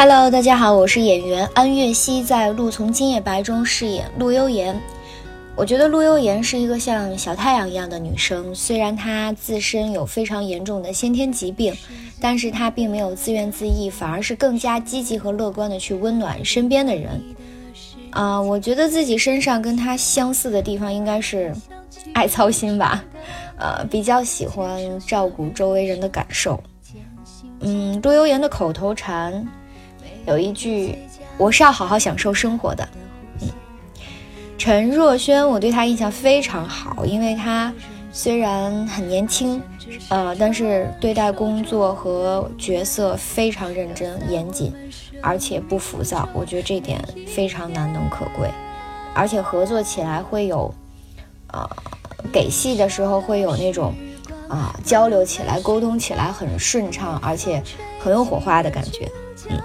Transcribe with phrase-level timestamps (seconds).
[0.00, 4.80] Hello，大家好，我是演员安月熙，在《路从今夜白》中饰演陆悠言。
[5.56, 11.74] 我觉得陆悠言是一个像小太阳一样的女生，虽然她自身有非常严重的先天疾病，
[12.20, 17.20] 但是她并没有自怨自艾，反而是更加积极和乐观的去温暖身边的人。
[18.10, 21.52] 啊，我觉得自己身上跟她相似的地方应该是
[22.14, 23.04] 爱操心吧，
[23.58, 26.62] 呃，比较喜欢照顾周围人的感受。
[27.62, 29.44] 嗯，陆悠言的口头禅。
[30.26, 30.96] 有一句，
[31.36, 32.86] 我是要好好享受生活的。
[33.40, 33.48] 嗯，
[34.58, 37.72] 陈若萱，我对她印象非常好，因为她
[38.12, 39.62] 虽然很年轻，
[40.10, 44.74] 呃，但是对待工作和角色非常认真严谨，
[45.22, 46.28] 而且不浮躁。
[46.34, 48.50] 我觉得这点非常难能可贵，
[49.14, 50.74] 而且合作起来会有，
[51.52, 51.66] 呃，
[52.32, 53.94] 给戏的时候会有那种
[54.48, 57.62] 啊交流起来、沟通起来很顺畅，而且
[58.00, 59.10] 很有火花的感觉。
[59.48, 59.58] 嗯。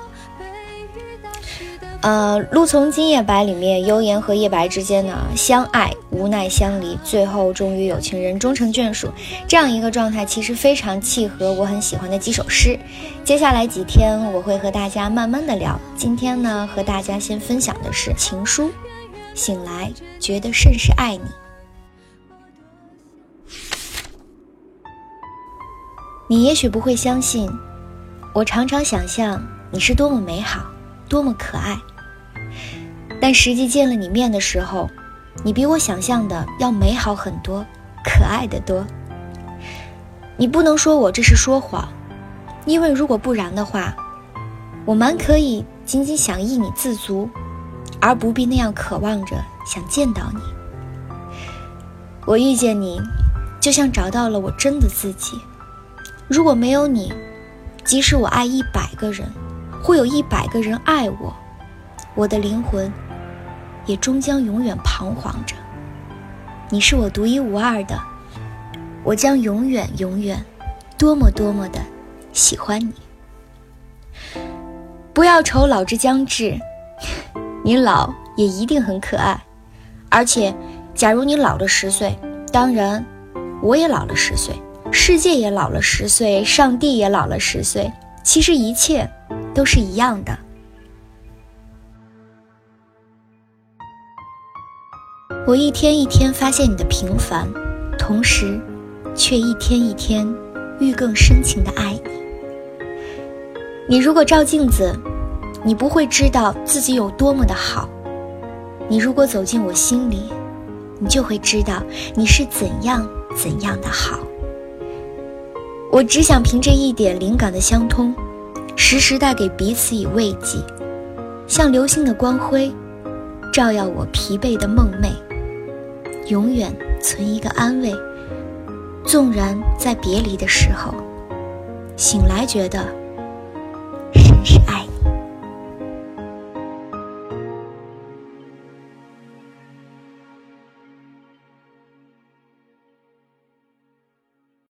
[2.03, 9.09] 呃，《陆从今夜白》里面，幽言和夜白之间呢相爱，无奈相离，最后终于有情人终成眷属，
[9.47, 12.77] 这样一个状态其实非常契合我很喜欢的几首诗。
[13.23, 15.79] 接下来几天我会和大家慢慢的聊。
[15.95, 18.67] 今天呢，和大家先分享的是《情书》，
[19.33, 21.23] 醒来觉得甚是爱你。
[26.27, 27.49] 你也许不会相信，
[28.33, 30.65] 我常常想象你是多么美好，
[31.07, 31.79] 多么可爱。
[33.23, 34.89] 但实际见了你面的时候，
[35.45, 37.65] 你比我想象的要美好很多，
[38.03, 38.85] 可爱的多。
[40.35, 41.87] 你不能说我这是说谎，
[42.65, 43.95] 因为如果不然的话，
[44.83, 47.29] 我蛮可以仅仅想依你自足，
[48.01, 50.41] 而不必那样渴望着想见到你。
[52.25, 52.99] 我遇见你，
[53.61, 55.39] 就像找到了我真的自己。
[56.27, 57.13] 如果没有你，
[57.85, 59.31] 即使我爱一百个人，
[59.81, 61.33] 会有一百个人爱我，
[62.15, 62.91] 我的灵魂。
[63.85, 65.55] 也终将永远彷徨着。
[66.69, 67.99] 你是我独一无二的，
[69.03, 70.43] 我将永远永远，
[70.97, 71.79] 多么多么的
[72.31, 72.93] 喜欢你。
[75.13, 76.57] 不要愁老之将至，
[77.63, 79.39] 你老也一定很可爱。
[80.09, 80.53] 而且，
[80.95, 82.17] 假如你老了十岁，
[82.51, 83.05] 当然，
[83.61, 84.55] 我也老了十岁，
[84.91, 87.91] 世界也老了十岁，上帝也老了十岁。
[88.23, 89.09] 其实一切
[89.53, 90.37] 都是一样的。
[95.45, 97.45] 我一天一天发现你的平凡，
[97.99, 98.57] 同时，
[99.13, 100.25] 却一天一天
[100.79, 102.11] 愈更深情的爱你。
[103.89, 104.97] 你如果照镜子，
[105.61, 107.89] 你不会知道自己有多么的好；
[108.87, 110.31] 你如果走进我心里，
[110.97, 111.83] 你就会知道
[112.15, 113.05] 你是怎样
[113.35, 114.17] 怎样的好。
[115.91, 118.15] 我只想凭着一点灵感的相通，
[118.77, 120.57] 时时带给彼此以慰藉，
[121.47, 122.71] 像流星的光辉，
[123.51, 125.11] 照耀我疲惫的梦寐。
[126.27, 127.93] 永远存一个安慰，
[129.05, 130.93] 纵然在别离的时候，
[131.97, 133.02] 醒来觉得。